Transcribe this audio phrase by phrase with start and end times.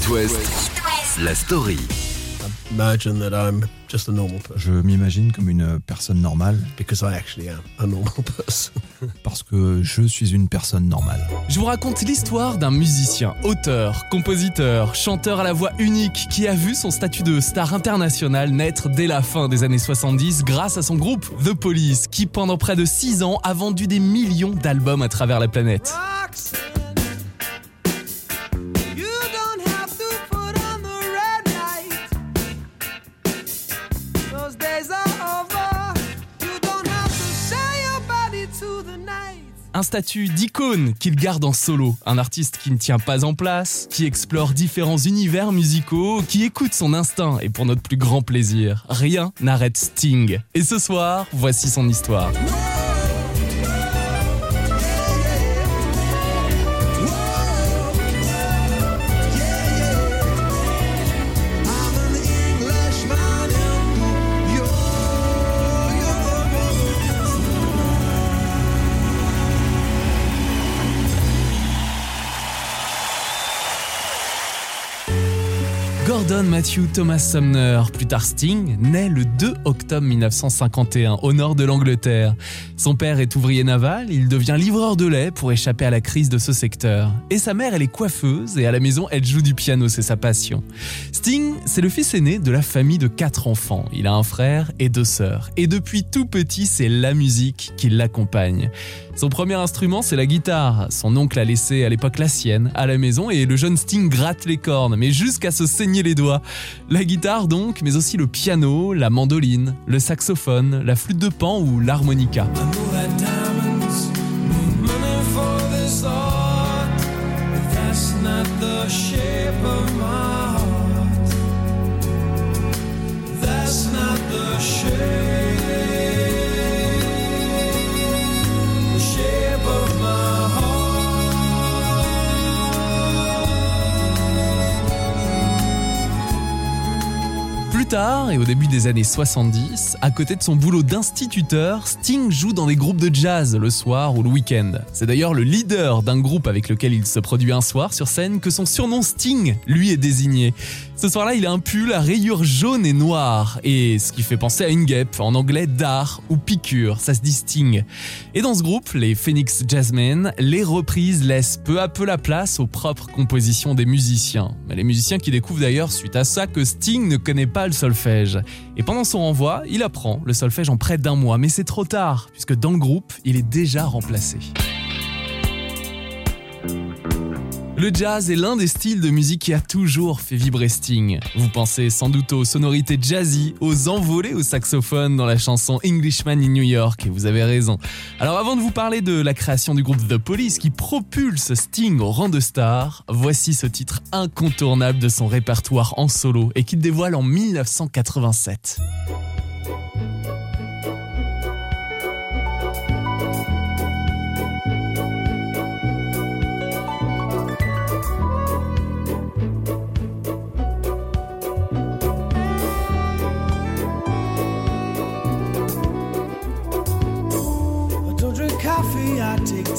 [0.00, 0.72] It West,
[1.22, 1.76] la story.
[2.70, 7.14] Imagine that I'm just a normal person Je m'imagine comme une personne normale because I
[7.16, 8.72] actually am a normal person.
[9.24, 11.20] parce que je suis une personne normale.
[11.48, 16.54] Je vous raconte l'histoire d'un musicien, auteur, compositeur, chanteur à la voix unique qui a
[16.54, 20.82] vu son statut de star international naître dès la fin des années 70 grâce à
[20.82, 25.02] son groupe The Police qui pendant près de 6 ans a vendu des millions d'albums
[25.02, 25.94] à travers la planète.
[39.80, 43.88] Un statut d'icône qu'il garde en solo, un artiste qui ne tient pas en place,
[43.90, 48.84] qui explore différents univers musicaux, qui écoute son instinct et pour notre plus grand plaisir,
[48.90, 50.38] rien n'arrête Sting.
[50.52, 52.30] Et ce soir, voici son histoire.
[76.48, 82.34] Matthew Thomas Sumner, plus tard Sting, naît le 2 octobre 1951 au nord de l'Angleterre.
[82.76, 86.28] Son père est ouvrier naval, il devient livreur de lait pour échapper à la crise
[86.28, 87.12] de ce secteur.
[87.28, 90.02] Et sa mère, elle est coiffeuse et à la maison, elle joue du piano, c'est
[90.02, 90.62] sa passion.
[91.12, 93.84] Sting, c'est le fils aîné de la famille de quatre enfants.
[93.92, 95.50] Il a un frère et deux sœurs.
[95.56, 98.70] Et depuis tout petit, c'est la musique qui l'accompagne.
[99.16, 100.86] Son premier instrument, c'est la guitare.
[100.90, 104.08] Son oncle a laissé à l'époque la sienne à la maison et le jeune Sting
[104.08, 106.29] gratte les cornes, mais jusqu'à se saigner les doigts.
[106.88, 111.60] La guitare donc, mais aussi le piano, la mandoline, le saxophone, la flûte de pan
[111.60, 112.46] ou l'harmonica.
[137.90, 142.52] Tard, et au début des années 70, à côté de son boulot d'instituteur, Sting joue
[142.52, 144.74] dans des groupes de jazz le soir ou le week-end.
[144.92, 148.38] C'est d'ailleurs le leader d'un groupe avec lequel il se produit un soir sur scène
[148.38, 150.54] que son surnom Sting lui est désigné.
[151.00, 154.36] Ce soir-là, il a un pull à rayures jaunes et noires, et ce qui fait
[154.36, 157.86] penser à une guêpe, en anglais dard ou piqûre, ça se distingue.
[158.34, 162.60] Et dans ce groupe, les Phoenix Jazzmen, les reprises laissent peu à peu la place
[162.60, 164.54] aux propres compositions des musiciens.
[164.68, 167.72] Mais les musiciens qui découvrent d'ailleurs suite à ça que Sting ne connaît pas le
[167.72, 168.38] solfège.
[168.76, 171.86] Et pendant son renvoi, il apprend le solfège en près d'un mois, mais c'est trop
[171.86, 174.36] tard, puisque dans le groupe, il est déjà remplacé.
[177.80, 181.18] Le jazz est l'un des styles de musique qui a toujours fait vibrer Sting.
[181.34, 186.32] Vous pensez sans doute aux sonorités jazzy, aux envolées au saxophone dans la chanson Englishman
[186.32, 187.78] in New York, et vous avez raison.
[188.18, 192.00] Alors avant de vous parler de la création du groupe The Police qui propulse Sting
[192.00, 196.80] au rang de star, voici ce titre incontournable de son répertoire en solo et qu'il
[196.80, 198.78] dévoile en 1987.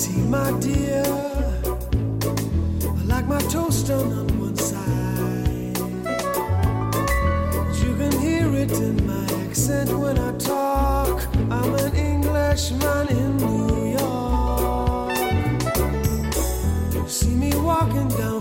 [0.02, 1.04] Tea, my dear.
[2.84, 5.78] I like my toast done on one side.
[7.84, 11.22] You can hear it in my accent when I talk.
[11.52, 15.18] I'm an Englishman in New York.
[16.96, 18.41] You see me walking down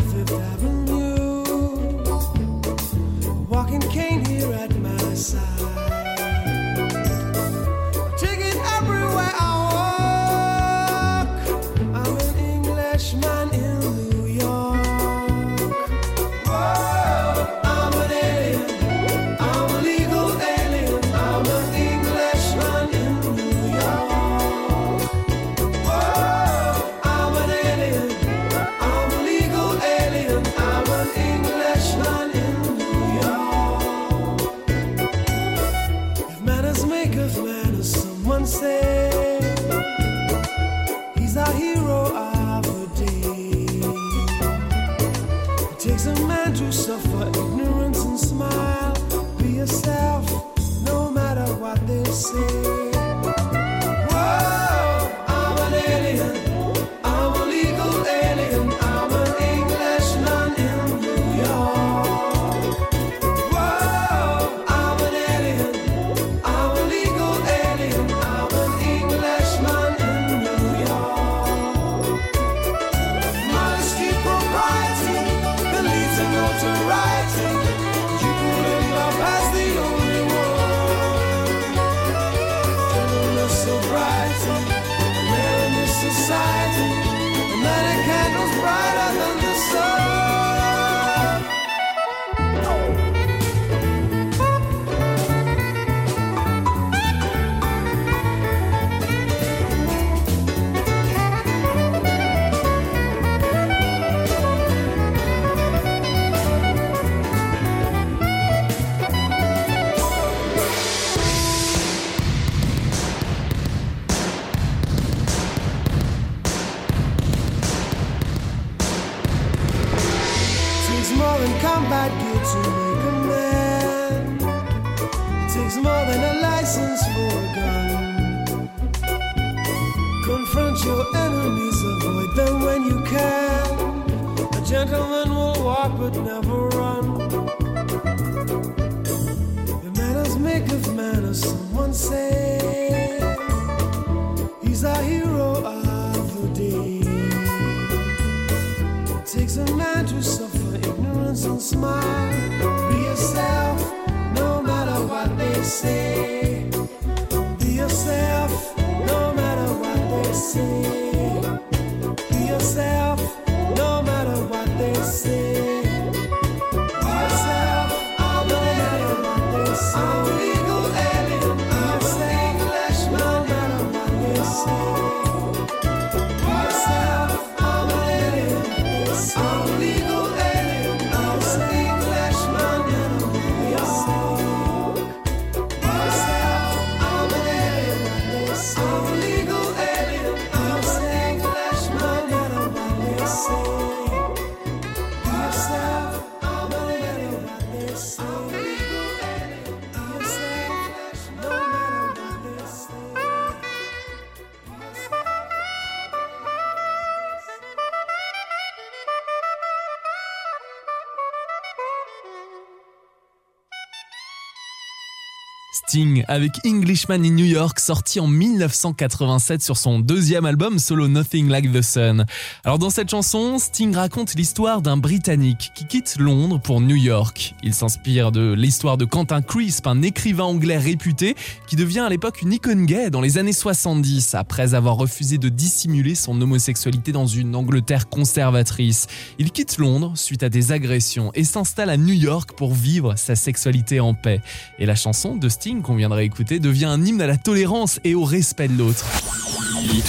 [215.90, 221.48] Sting avec Englishman in New York sorti en 1987 sur son deuxième album solo Nothing
[221.48, 222.26] Like the Sun.
[222.62, 227.56] Alors dans cette chanson, Sting raconte l'histoire d'un Britannique qui quitte Londres pour New York.
[227.64, 231.34] Il s'inspire de l'histoire de Quentin Crisp, un écrivain anglais réputé
[231.66, 235.48] qui devient à l'époque une icône gay dans les années 70 après avoir refusé de
[235.48, 239.08] dissimuler son homosexualité dans une Angleterre conservatrice.
[239.40, 243.34] Il quitte Londres suite à des agressions et s'installe à New York pour vivre sa
[243.34, 244.40] sexualité en paix.
[244.78, 248.14] Et la chanson de Sting qu'on viendra écouter devient un hymne à la tolérance et
[248.14, 249.06] au respect de l'autre.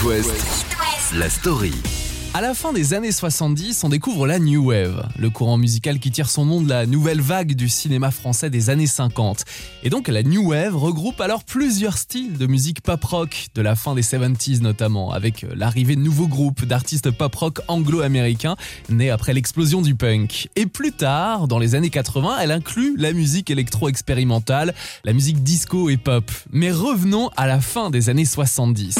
[0.03, 0.65] West,
[1.13, 1.73] la story.
[2.33, 6.11] À la fin des années 70, on découvre la New Wave, le courant musical qui
[6.11, 9.43] tire son nom de la nouvelle vague du cinéma français des années 50.
[9.83, 13.95] Et donc la New Wave regroupe alors plusieurs styles de musique pop-rock, de la fin
[13.95, 18.55] des 70s notamment, avec l'arrivée de nouveaux groupes d'artistes pop-rock anglo-américains
[18.87, 20.47] nés après l'explosion du punk.
[20.55, 24.73] Et plus tard, dans les années 80, elle inclut la musique électro-expérimentale,
[25.03, 26.31] la musique disco et pop.
[26.49, 28.95] Mais revenons à la fin des années 70.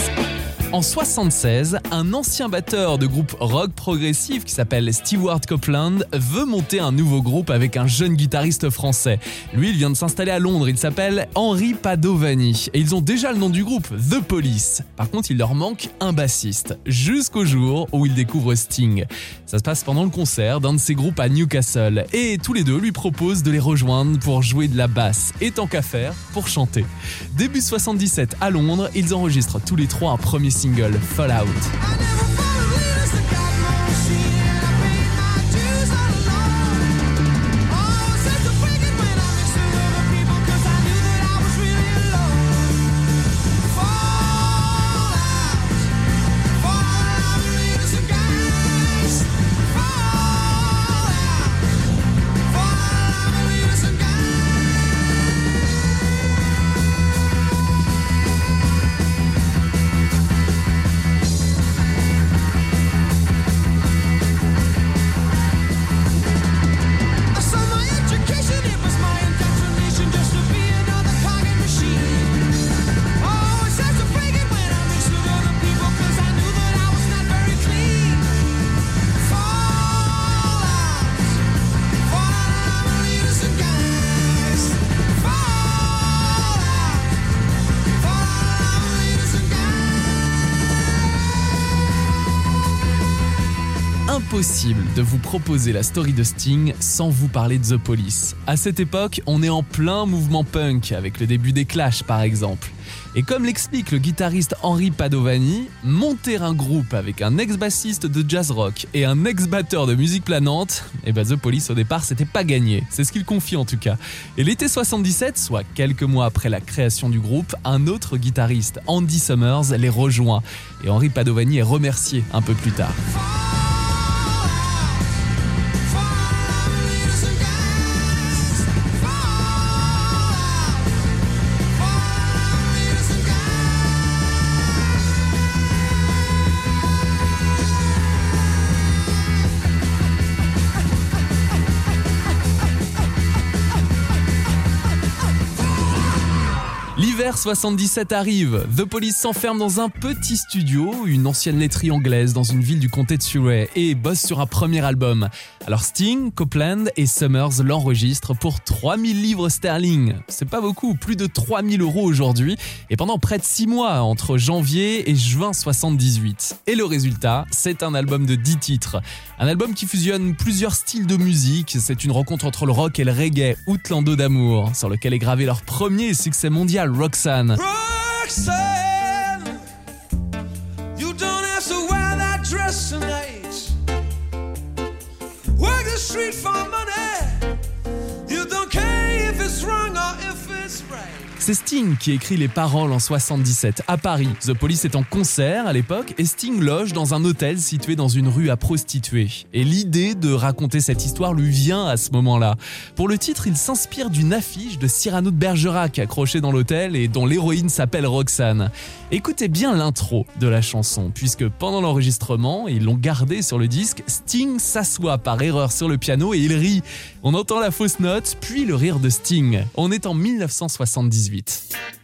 [0.73, 6.79] En 76, un ancien batteur de groupe rock progressif qui s'appelle Stewart Copeland veut monter
[6.79, 9.19] un nouveau groupe avec un jeune guitariste français.
[9.53, 13.33] Lui, il vient de s'installer à Londres, il s'appelle Henri Padovani et ils ont déjà
[13.33, 14.81] le nom du groupe, The Police.
[14.95, 19.03] Par contre, il leur manque un bassiste, jusqu'au jour où ils découvrent Sting.
[19.45, 22.63] Ça se passe pendant le concert d'un de ses groupes à Newcastle et tous les
[22.63, 26.13] deux lui proposent de les rejoindre pour jouer de la basse et tant qu'à faire,
[26.31, 26.85] pour chanter.
[27.35, 31.48] Début 77 à Londres, ils enregistrent tous les trois un premier single, Fallout.
[94.31, 98.38] Impossible de vous proposer la story de Sting sans vous parler de The Police.
[98.47, 102.21] À cette époque, on est en plein mouvement punk, avec le début des Clash par
[102.21, 102.71] exemple.
[103.13, 108.51] Et comme l'explique le guitariste Henri Padovani, monter un groupe avec un ex-bassiste de jazz
[108.51, 112.45] rock et un ex-batteur de musique planante, et bah The Police au départ c'était pas
[112.45, 113.97] gagné, c'est ce qu'il confie en tout cas.
[114.38, 119.19] Et l'été 77, soit quelques mois après la création du groupe, un autre guitariste, Andy
[119.19, 120.41] Summers, les rejoint.
[120.85, 122.93] Et Henri Padovani est remercié un peu plus tard.
[147.41, 148.67] 77 arrive.
[148.77, 152.88] The Police s'enferme dans un petit studio, une ancienne laiterie anglaise dans une ville du
[152.88, 155.27] comté de Surrey, et bosse sur un premier album.
[155.65, 160.13] Alors Sting, Copeland et Summers l'enregistrent pour 3000 livres sterling.
[160.27, 162.57] C'est pas beaucoup, plus de 3000 euros aujourd'hui,
[162.91, 166.57] et pendant près de 6 mois, entre janvier et juin 78.
[166.67, 169.01] Et le résultat, c'est un album de 10 titres.
[169.39, 173.03] Un album qui fusionne plusieurs styles de musique, c'est une rencontre entre le rock et
[173.03, 177.30] le reggae, Outlando d'amour, sur lequel est gravé leur premier succès mondial, Roxanne.
[177.31, 177.57] Roxanne,
[180.97, 183.71] you don't have to wear that dress tonight.
[185.57, 187.11] Work the street for money.
[191.41, 194.29] C'est Sting qui écrit les paroles en 77 à Paris.
[194.41, 198.10] The Police est en concert à l'époque et Sting loge dans un hôtel situé dans
[198.10, 199.27] une rue à prostituées.
[199.51, 202.57] Et l'idée de raconter cette histoire lui vient à ce moment-là.
[202.95, 207.07] Pour le titre, il s'inspire d'une affiche de Cyrano de Bergerac accrochée dans l'hôtel et
[207.07, 208.69] dont l'héroïne s'appelle Roxane.
[209.12, 214.03] Écoutez bien l'intro de la chanson, puisque pendant l'enregistrement, ils l'ont gardé sur le disque,
[214.05, 216.83] Sting s'assoit par erreur sur le piano et il rit.
[217.24, 219.63] On entend la fausse note, puis le rire de Sting.
[219.75, 221.30] On est en 1978.
[221.31, 222.00] 2018.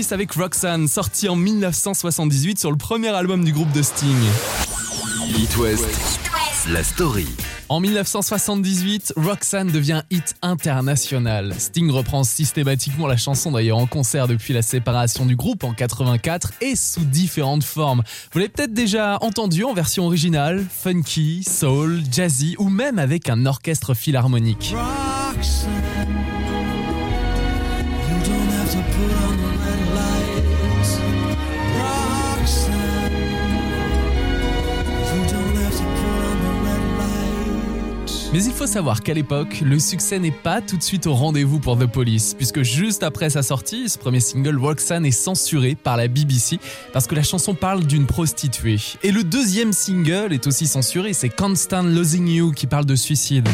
[0.00, 4.16] Police avec Roxanne, sorti en 1978 sur le premier album du groupe de Sting.
[5.36, 5.84] It West,
[6.70, 7.26] la story.
[7.68, 11.54] En 1978, Roxanne devient hit international.
[11.58, 16.52] Sting reprend systématiquement la chanson d'ailleurs en concert depuis la séparation du groupe en 84
[16.62, 18.02] et sous différentes formes.
[18.32, 23.44] Vous l'avez peut-être déjà entendu en version originale, funky, soul, jazzy ou même avec un
[23.44, 24.74] orchestre philharmonique.
[24.74, 25.99] Roxanne,
[38.32, 41.58] Mais il faut savoir qu'à l'époque, le succès n'est pas tout de suite au rendez-vous
[41.58, 45.96] pour The Police, puisque juste après sa sortie, ce premier single Roxanne est censuré par
[45.96, 46.60] la BBC
[46.92, 48.78] parce que la chanson parle d'une prostituée.
[49.02, 52.94] Et le deuxième single est aussi censuré, c'est Can't Stand Losing You qui parle de
[52.94, 53.48] suicide.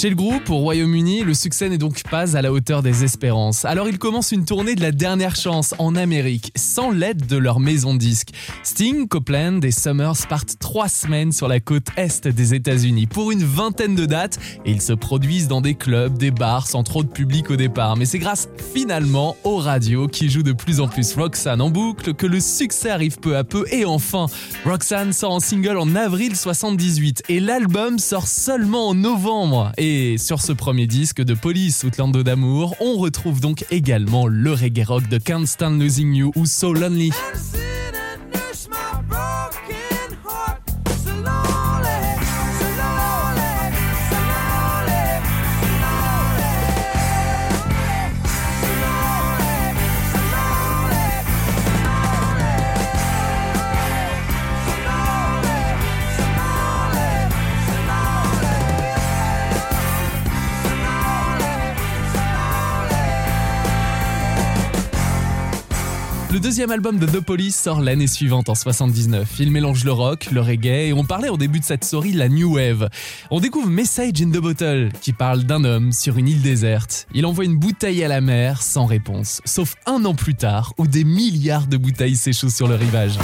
[0.00, 3.66] Chez le groupe, au Royaume-Uni, le succès n'est donc pas à la hauteur des espérances.
[3.66, 7.60] Alors ils commencent une tournée de la dernière chance en Amérique, sans l'aide de leur
[7.60, 8.30] maison de disques.
[8.62, 13.44] Sting, Copeland et Summers partent trois semaines sur la côte est des États-Unis pour une
[13.44, 17.10] vingtaine de dates et ils se produisent dans des clubs, des bars sans trop de
[17.10, 17.98] public au départ.
[17.98, 22.14] Mais c'est grâce finalement aux radios qui jouent de plus en plus Roxanne en boucle
[22.14, 24.28] que le succès arrive peu à peu et enfin
[24.64, 29.72] Roxanne sort en single en avril 78 et l'album sort seulement en novembre.
[30.18, 35.08] Sur ce premier disque de Police Outlander d'amour, on retrouve donc également le reggae rock
[35.08, 37.10] de Can't Stand Losing You ou So Lonely.
[66.40, 69.28] Le deuxième album de The Police sort l'année suivante en 79.
[69.40, 72.30] Il mélange le rock, le reggae et on parlait au début de cette story la
[72.30, 72.88] new wave.
[73.30, 77.06] On découvre Message in the Bottle qui parle d'un homme sur une île déserte.
[77.12, 80.86] Il envoie une bouteille à la mer sans réponse, sauf un an plus tard où
[80.86, 83.18] des milliards de bouteilles s'échouent sur le rivage.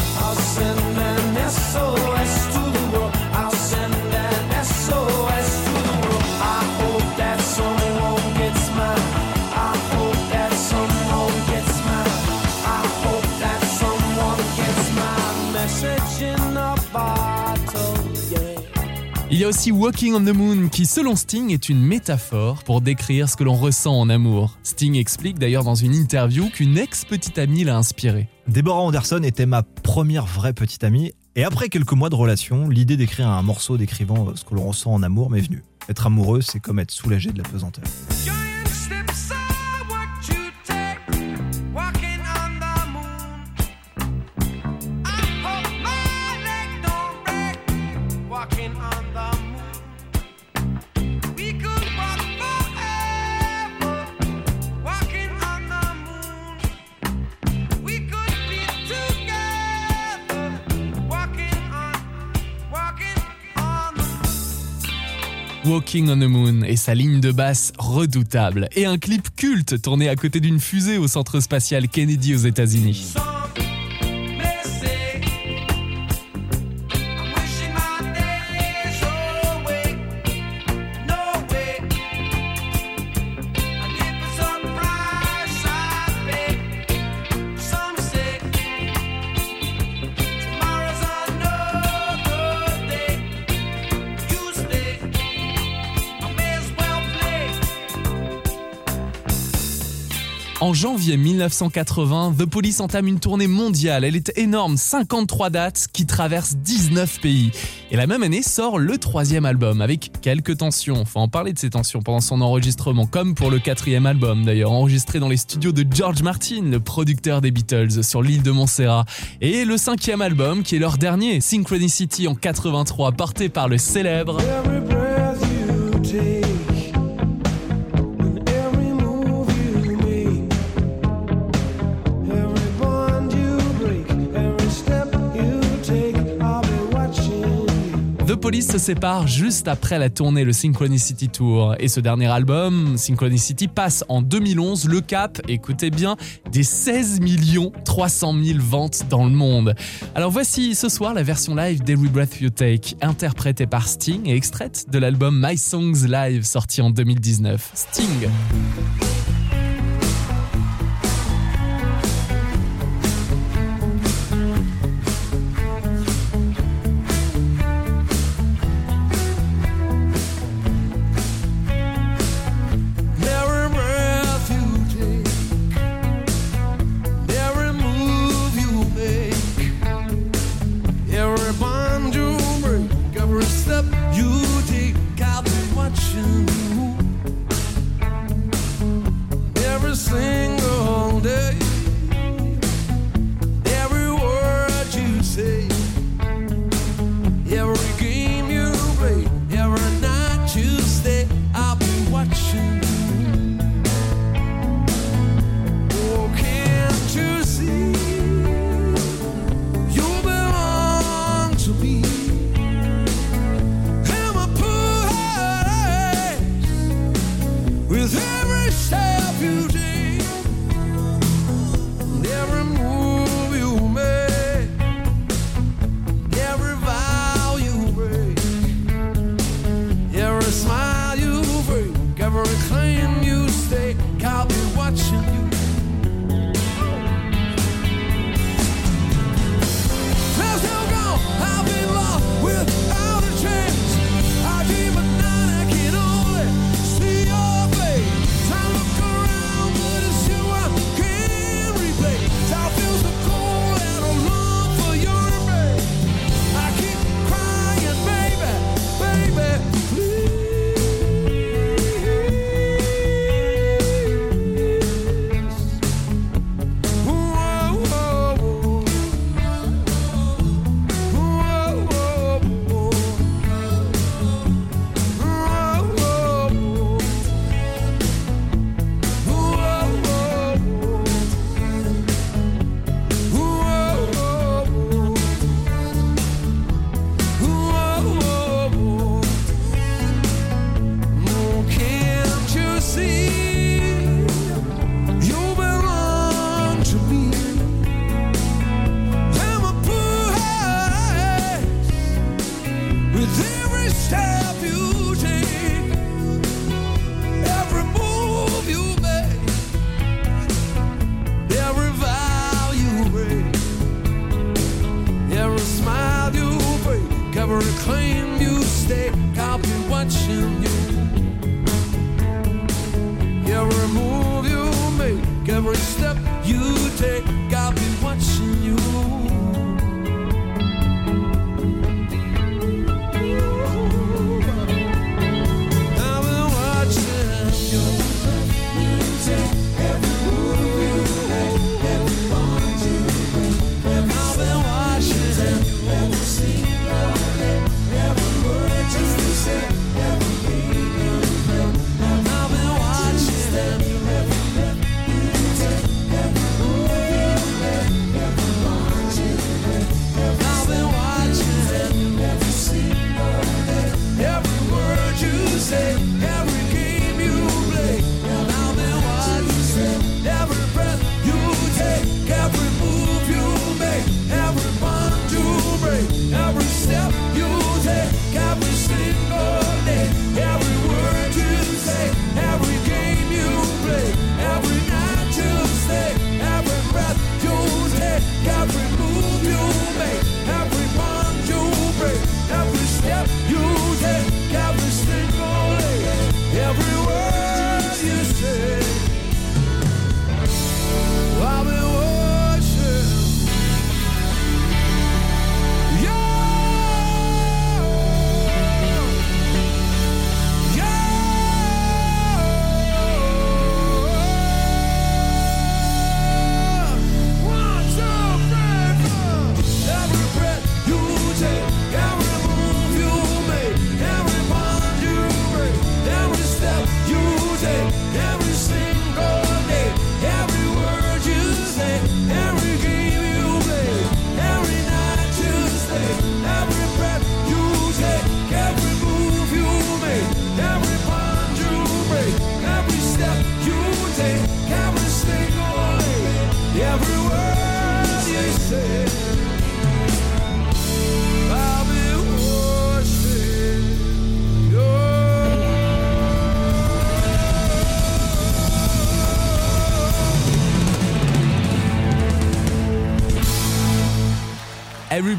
[19.37, 22.81] Il y a aussi Walking on the Moon qui, selon Sting, est une métaphore pour
[22.81, 24.57] décrire ce que l'on ressent en amour.
[24.63, 28.31] Sting explique d'ailleurs dans une interview qu'une ex-petite amie l'a inspiré.
[28.49, 31.13] Deborah Anderson était ma première vraie petite amie.
[31.35, 34.95] Et après quelques mois de relation, l'idée d'écrire un morceau décrivant ce que l'on ressent
[34.95, 35.63] en amour m'est venue.
[35.91, 37.85] Être amoureux, c'est comme être soulagé de la pesanteur.
[65.67, 70.09] Walking on the Moon et sa ligne de basse redoutable et un clip culte tourné
[70.09, 73.15] à côté d'une fusée au centre spatial Kennedy aux États-Unis.
[100.77, 104.05] Janvier 1980, The Police entame une tournée mondiale.
[104.05, 107.51] Elle est énorme, 53 dates qui traversent 19 pays.
[107.91, 111.07] Et la même année sort le troisième album avec quelques tensions.
[111.07, 114.73] Faut en parler de ces tensions pendant son enregistrement, comme pour le quatrième album d'ailleurs,
[114.73, 119.07] enregistré dans les studios de George Martin, le producteur des Beatles, sur l'île de Montserrat.
[119.41, 124.37] Et le cinquième album, qui est leur dernier, Synchronicity en 83, porté par le célèbre
[138.37, 142.99] The Police se sépare juste après la tournée le Synchronicity Tour et ce dernier album,
[142.99, 146.17] Synchronicity, passe en 2011 le cap, écoutez bien,
[146.53, 149.75] des 16 millions 300 000 ventes dans le monde.
[150.15, 154.37] Alors voici ce soir la version live d'Every Breath You Take, interprétée par Sting et
[154.37, 157.71] extraite de l'album My Songs Live sorti en 2019.
[157.73, 158.29] Sting.
[317.49, 319.13] Every claim you stake.
[319.39, 321.06] I'll be watching you.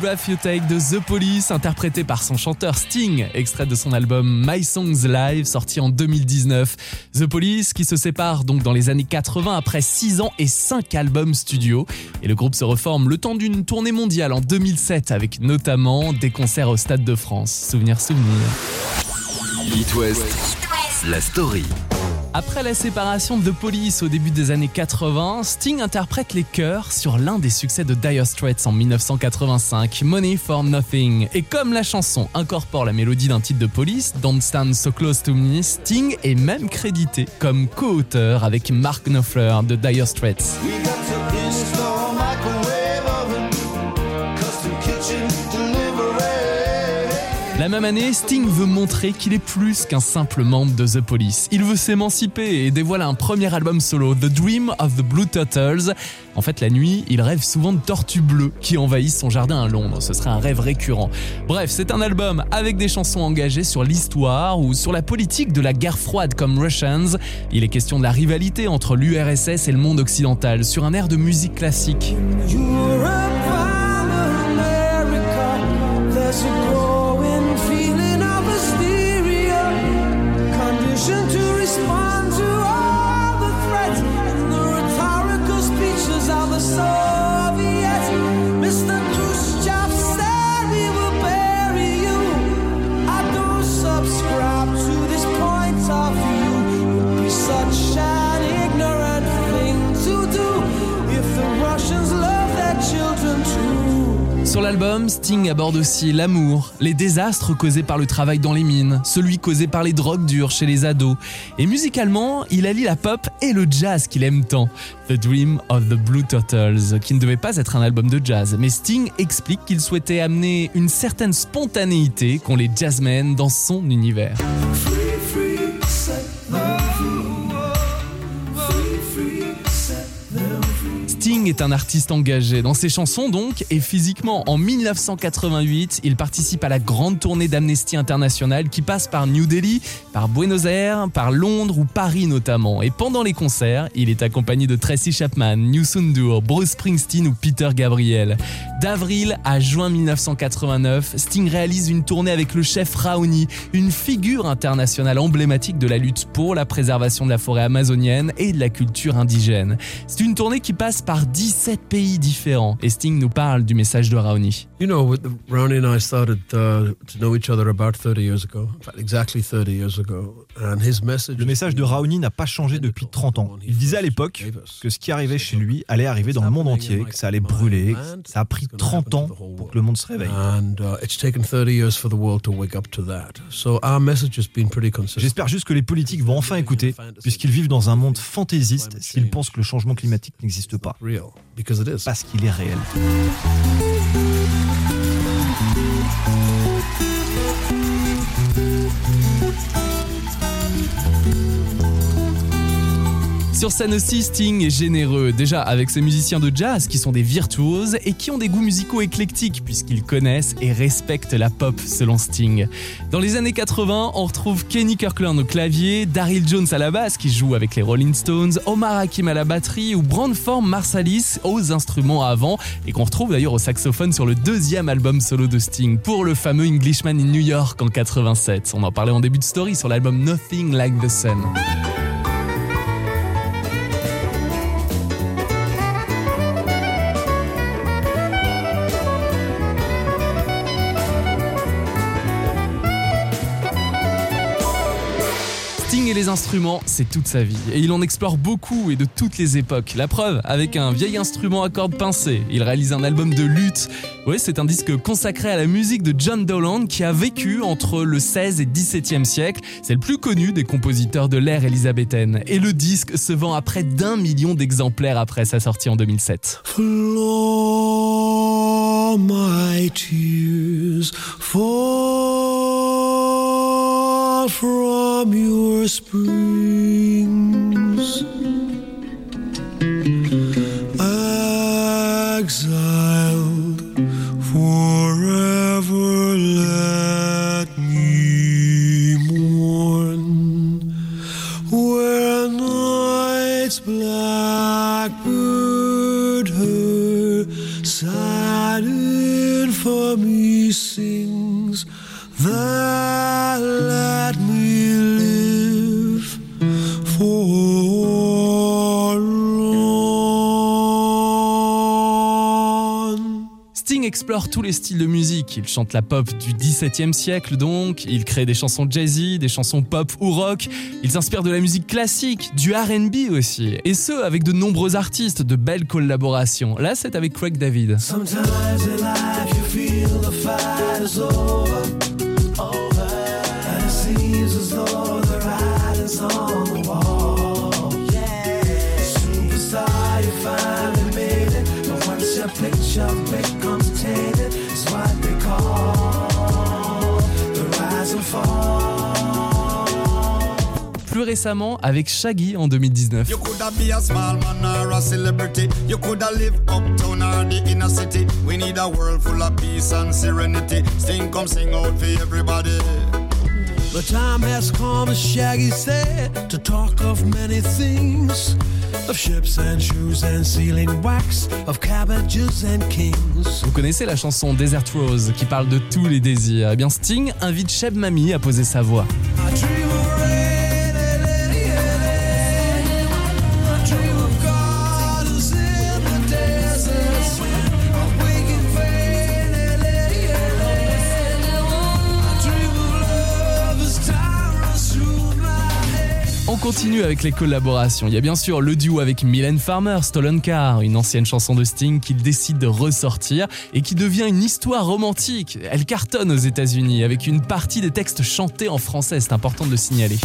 [0.08, 5.44] De The Police, interprété par son chanteur Sting, extrait de son album My Songs Live,
[5.44, 6.78] sorti en 2019.
[7.14, 10.96] The Police qui se sépare donc dans les années 80 après 6 ans et 5
[10.96, 11.86] albums studio.
[12.24, 16.32] Et le groupe se reforme le temps d'une tournée mondiale en 2007 avec notamment des
[16.32, 17.52] concerts au Stade de France.
[17.70, 18.48] Souvenir, souvenir.
[19.76, 20.24] It West,
[21.06, 21.66] la story.
[22.38, 27.18] Après la séparation de Police au début des années 80, Sting interprète les chœurs sur
[27.18, 31.30] l'un des succès de Dire Straits en 1985, Money for Nothing.
[31.34, 35.24] Et comme la chanson incorpore la mélodie d'un titre de Police, Don't Stand So Close
[35.24, 40.60] to Me, Sting est même crédité comme co-auteur avec Mark Knopfler de Dire Straits.
[47.68, 51.50] La même année, Sting veut montrer qu'il est plus qu'un simple membre de The Police.
[51.52, 55.94] Il veut s'émanciper et dévoile un premier album solo, The Dream of the Blue Turtles.
[56.38, 59.68] En fait, la nuit, il rêve souvent de tortues bleues qui envahissent son jardin à
[59.68, 60.02] Londres.
[60.02, 61.10] Ce serait un rêve récurrent.
[61.50, 65.60] Bref, c'est un album avec des chansons engagées sur l'histoire ou sur la politique de
[65.60, 67.18] la guerre froide comme Russians.
[67.52, 71.10] Il est question de la rivalité entre l'URSS et le monde occidental sur un air
[71.10, 72.16] de musique classique.
[104.68, 109.40] L'album, Sting aborde aussi l'amour, les désastres causés par le travail dans les mines, celui
[109.40, 111.16] causé par les drogues dures chez les ados.
[111.58, 114.68] Et musicalement, il allie la pop et le jazz qu'il aime tant.
[115.08, 118.58] The Dream of the Blue Turtles, qui ne devait pas être un album de jazz,
[118.60, 124.36] mais Sting explique qu'il souhaitait amener une certaine spontanéité qu'ont les jazzmen dans son univers.
[131.48, 134.44] Est un artiste engagé dans ses chansons donc et physiquement.
[134.48, 139.82] En 1988, il participe à la grande tournée d'Amnesty International qui passe par New Delhi,
[140.14, 142.82] par Buenos Aires, par Londres ou Paris notamment.
[142.82, 147.34] Et pendant les concerts, il est accompagné de Tracy Chapman, New Sundur, Bruce Springsteen ou
[147.34, 148.38] Peter Gabriel.
[148.82, 155.20] D'avril à juin 1989, Sting réalise une tournée avec le chef Raoni, une figure internationale
[155.20, 159.18] emblématique de la lutte pour la préservation de la forêt amazonienne et de la culture
[159.18, 159.78] indigène.
[160.08, 164.10] C'est une tournée qui passe par 17 pays différents et Sting nous parle du message
[164.10, 164.68] de Raoni.
[164.80, 168.24] You know, with the, Ronnie and I started uh, to know each other about 30
[168.24, 168.68] years ago.
[168.98, 170.48] Exactly 30 years ago.
[170.60, 171.38] And his message.
[171.38, 173.60] Le message de Raoni n'a pas changé depuis 30 ans.
[173.64, 174.46] Il disait à l'époque
[174.82, 177.40] que ce qui arrivait chez lui allait arriver dans le monde entier, que ça allait
[177.40, 177.94] brûler.
[177.94, 180.30] que Ça a pris 30 ans pour que le monde se réveille.
[180.30, 183.34] And uh, it's taken 30 years for the world to wake up to that.
[183.52, 185.22] So our message has been pretty consistent.
[185.22, 189.30] J'espère juste que les politiques vont enfin écouter, puisqu'ils vivent dans un monde fantaisiste s'ils
[189.30, 190.96] pensent que le changement climatique n'existe pas.
[191.28, 192.04] Real, because it is.
[192.06, 192.78] Parce qu'il est réel.
[203.58, 207.24] Sur scène aussi, Sting est généreux, déjà avec ses musiciens de jazz qui sont des
[207.24, 212.20] virtuoses et qui ont des goûts musicaux éclectiques puisqu'ils connaissent et respectent la pop selon
[212.20, 212.68] Sting.
[213.10, 217.18] Dans les années 80, on retrouve Kenny Kirkland au clavier, Daryl Jones à la basse
[217.18, 221.72] qui joue avec les Rolling Stones, Omar Hakim à la batterie ou Brandform Marsalis aux
[221.72, 225.98] instruments avant et qu'on retrouve d'ailleurs au saxophone sur le deuxième album solo de Sting
[225.98, 228.74] pour le fameux Englishman in New York en 87.
[228.78, 231.42] On en parlait en début de story sur l'album Nothing Like the Sun.
[246.18, 247.60] Les instruments, c'est toute sa vie.
[247.72, 249.94] Et il en explore beaucoup et de toutes les époques.
[249.96, 253.88] La preuve, avec un vieil instrument à cordes pincées, il réalise un album de lutte.
[254.26, 258.04] Ouais, c'est un disque consacré à la musique de John Dowland qui a vécu entre
[258.04, 259.62] le 16 et 17e siècle.
[259.84, 262.42] C'est le plus connu des compositeurs de l'ère élisabéthaine.
[262.48, 266.62] Et le disque se vend à près d'un million d'exemplaires après sa sortie en 2007.
[266.64, 266.88] Flow
[269.20, 271.78] my tears fall
[274.50, 277.28] from your springs.
[314.28, 315.56] Explore tous les styles de musique.
[315.56, 319.84] Il chante la pop du XVIIe siècle donc, il crée des chansons jazzy, des chansons
[319.84, 320.68] pop ou rock,
[321.02, 325.44] il s'inspire de la musique classique, du RB aussi, et ce avec de nombreux artistes,
[325.44, 326.78] de belles collaborations.
[326.78, 328.00] Là c'est avec Craig David.
[361.32, 362.78] Come sing out for everybody.
[363.94, 368.56] The time has come, as Shaggy said, to talk of many things.
[369.08, 373.64] Of ships and shoes and sealing wax, of cabbages and kings.
[373.64, 376.72] Vous connaissez la chanson Desert Rose qui parle de tous les désirs.
[376.72, 379.06] Eh bien Sting invite Cheb Mami à poser sa voix.
[396.68, 398.10] Continue avec les collaborations.
[398.10, 401.56] Il y a bien sûr le duo avec Mylène Farmer, Stolen Car, une ancienne chanson
[401.56, 405.58] de Sting qu'il décide de ressortir et qui devient une histoire romantique.
[405.72, 409.72] Elle cartonne aux États-Unis avec une partie des textes chantés en français, c'est important de
[409.72, 410.18] le signaler.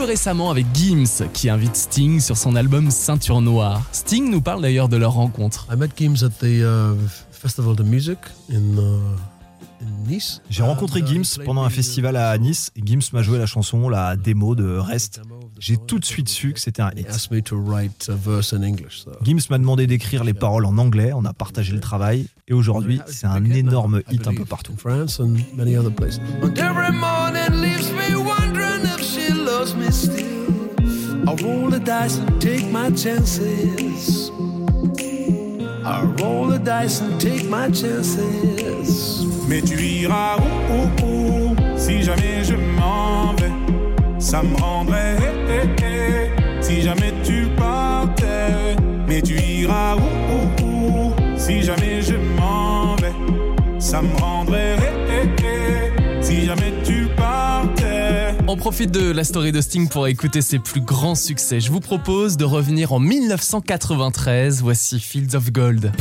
[0.00, 3.82] Plus récemment avec Gims qui invite Sting sur son album Ceinture Noire.
[3.92, 5.66] Sting nous parle d'ailleurs de leur rencontre.
[5.70, 6.96] I met Gims at the uh,
[7.30, 8.18] Festival de Music
[8.50, 10.40] in, uh, in Nice.
[10.48, 12.70] J'ai rencontré uh, Gims pendant un festival à Nice.
[12.76, 15.20] et Gims m'a joué la chanson, la démo de Rest.
[15.58, 17.06] J'ai tout de suite su que c'était un hit.
[17.10, 19.02] asked me to write a verse in English.
[19.02, 19.10] So.
[19.22, 23.00] Gims m'a demandé d'écrire les paroles en anglais, on a partagé le travail et aujourd'hui
[23.06, 24.72] c'est un énorme hit un peu partout.
[32.02, 34.30] Dice and take my chances.
[35.84, 38.16] I roll the dice and take my chances.
[39.48, 43.52] Mais tu iras où, où, où Si jamais je m'en vais
[44.18, 45.16] Ça me rendrait
[45.48, 48.76] eh, eh, eh, Si jamais tu partais
[49.08, 54.76] Mais tu iras où, où, où Si jamais je m'en vais Ça me rendrait
[56.20, 57.19] Si jamais tu partais
[58.52, 61.60] On profite de la story de Sting pour écouter ses plus grands succès.
[61.60, 64.60] Je vous propose de revenir en 1993.
[64.60, 65.92] Voici Fields of Gold.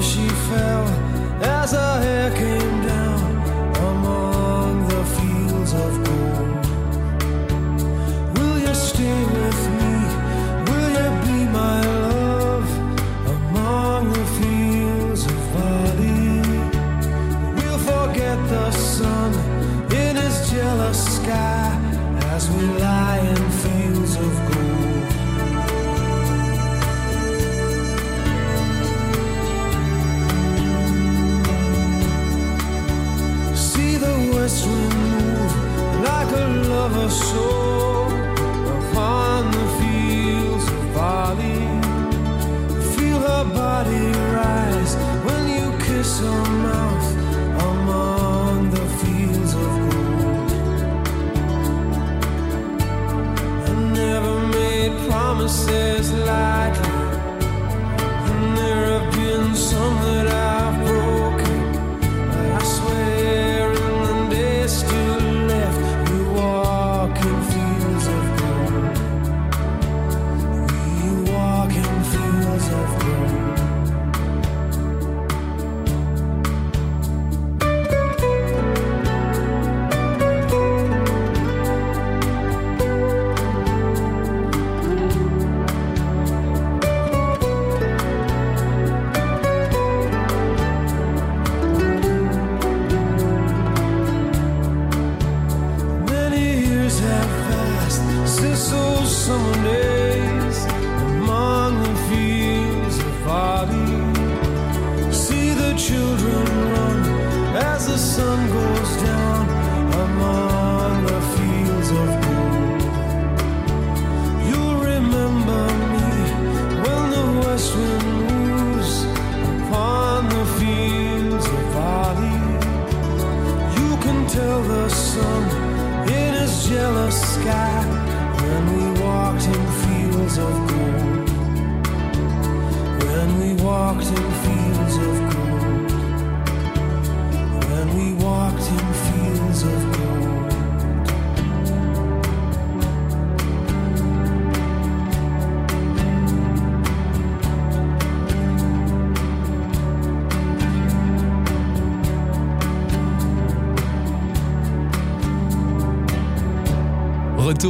[0.00, 0.93] She fell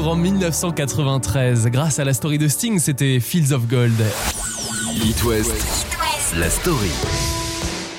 [0.07, 1.68] En 1993.
[1.68, 3.98] Grâce à la story de Sting, c'était Fields of Gold.
[5.24, 5.86] West,
[6.38, 7.34] la story.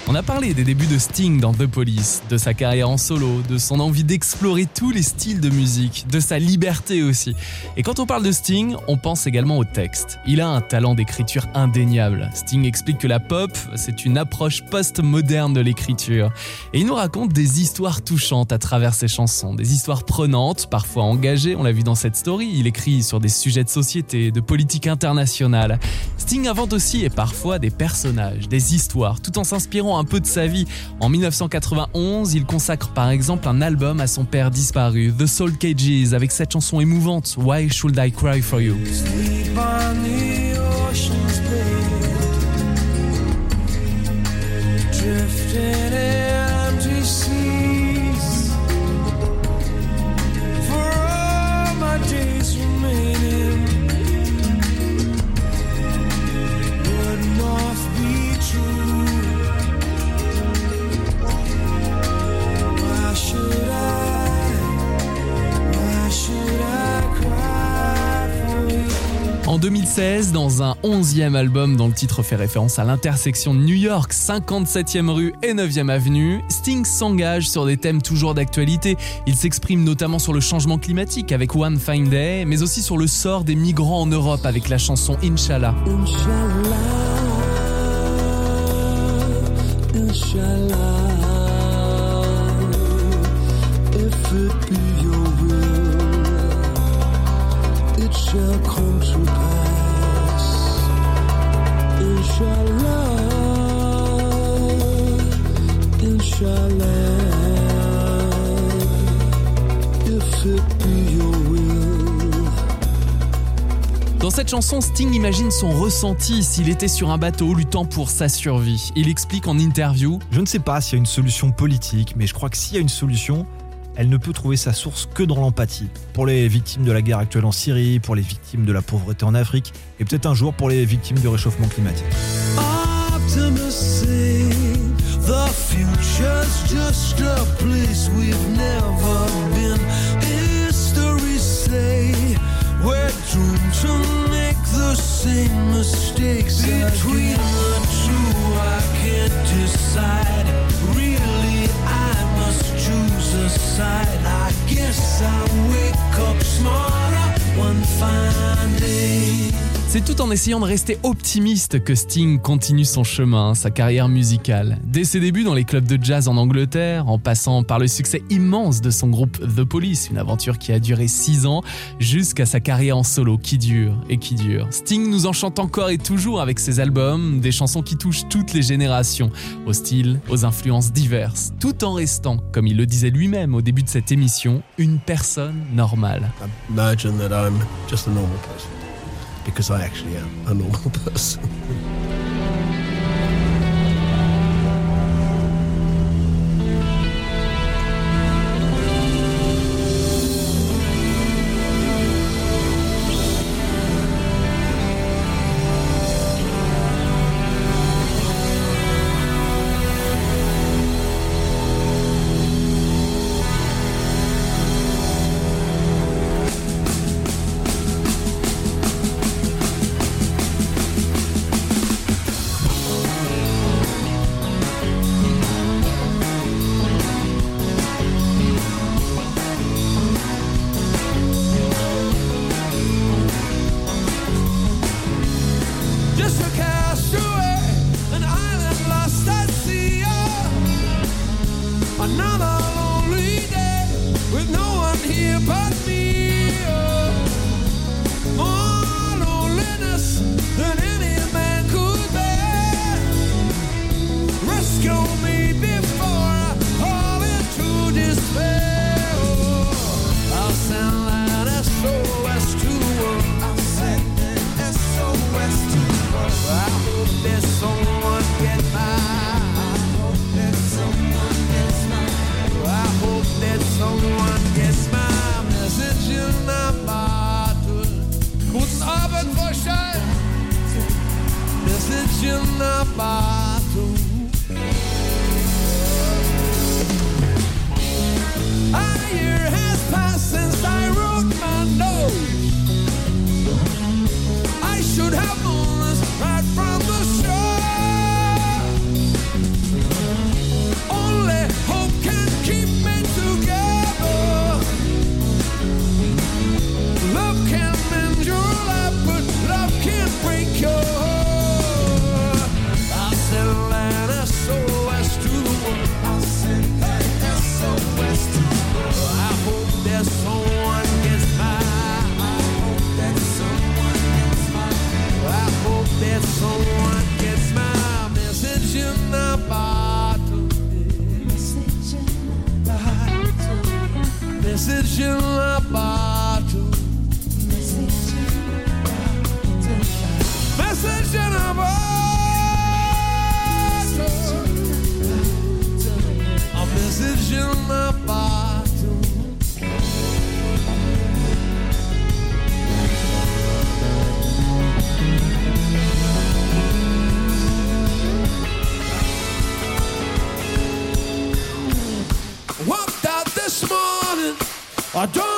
[0.07, 3.41] On a parlé des débuts de Sting dans The Police, de sa carrière en solo,
[3.49, 7.35] de son envie d'explorer tous les styles de musique, de sa liberté aussi.
[7.75, 10.19] Et quand on parle de Sting, on pense également au texte.
[10.27, 12.29] Il a un talent d'écriture indéniable.
[12.35, 16.31] Sting explique que la pop, c'est une approche post-moderne de l'écriture.
[16.73, 21.03] Et il nous raconte des histoires touchantes à travers ses chansons, des histoires prenantes, parfois
[21.03, 24.39] engagées, on l'a vu dans cette story, il écrit sur des sujets de société, de
[24.39, 25.79] politique internationale.
[26.17, 30.25] Sting invente aussi et parfois des personnages, des histoires, tout en s'inspirant un peu de
[30.25, 30.65] sa vie.
[30.99, 36.13] En 1991, il consacre par exemple un album à son père disparu, The Soul Cages,
[36.13, 38.75] avec cette chanson émouvante, Why Should I Cry For You?
[69.55, 73.75] En 2016, dans un 11e album dont le titre fait référence à l'intersection de New
[73.75, 78.97] York, 57e rue et 9e avenue, Sting s'engage sur des thèmes toujours d'actualité.
[79.27, 83.07] Il s'exprime notamment sur le changement climatique avec One Fine Day, mais aussi sur le
[83.07, 85.73] sort des migrants en Europe avec la chanson Inshallah.
[114.19, 118.27] Dans cette chanson, Sting imagine son ressenti s'il était sur un bateau luttant pour sa
[118.27, 118.91] survie.
[118.95, 122.25] Il explique en interview Je ne sais pas s'il y a une solution politique, mais
[122.25, 123.45] je crois que s'il y a une solution,
[123.95, 125.89] elle ne peut trouver sa source que dans l'empathie.
[126.13, 129.25] Pour les victimes de la guerre actuelle en Syrie, pour les victimes de la pauvreté
[129.25, 132.05] en Afrique, et peut-être un jour pour les victimes du réchauffement climatique.
[145.75, 148.13] Mistakes between the two.
[148.57, 150.64] I can't decide.
[153.75, 154.25] Side.
[154.25, 157.27] I guess I'll wake up smarter
[157.59, 159.74] one fine day.
[159.87, 164.77] C'est tout en essayant de rester optimiste que Sting continue son chemin, sa carrière musicale.
[164.83, 168.21] Dès ses débuts dans les clubs de jazz en Angleterre, en passant par le succès
[168.29, 171.61] immense de son groupe The Police, une aventure qui a duré 6 ans,
[171.97, 174.67] jusqu'à sa carrière en solo qui dure et qui dure.
[174.71, 178.63] Sting nous enchante encore et toujours avec ses albums, des chansons qui touchent toutes les
[178.63, 179.29] générations,
[179.65, 183.83] au style, aux influences diverses, tout en restant, comme il le disait lui-même au début
[183.83, 186.31] de cette émission, une personne normale.
[186.69, 187.59] Imagine that I'm
[187.89, 188.84] just a normal person.
[189.45, 191.41] Because I actually am a normal person.
[365.05, 365.34] I don't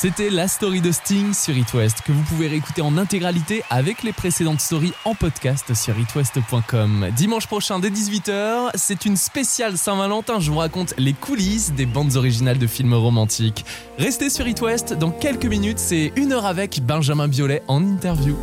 [0.00, 4.14] C'était la story de Sting sur EatWest que vous pouvez réécouter en intégralité avec les
[4.14, 7.10] précédentes stories en podcast sur itwest.com.
[7.14, 10.40] Dimanche prochain dès 18h, c'est une spéciale Saint-Valentin.
[10.40, 13.66] Je vous raconte les coulisses des bandes originales de films romantiques.
[13.98, 18.38] Restez sur EatWest dans quelques minutes, c'est une heure avec Benjamin Biolay en interview.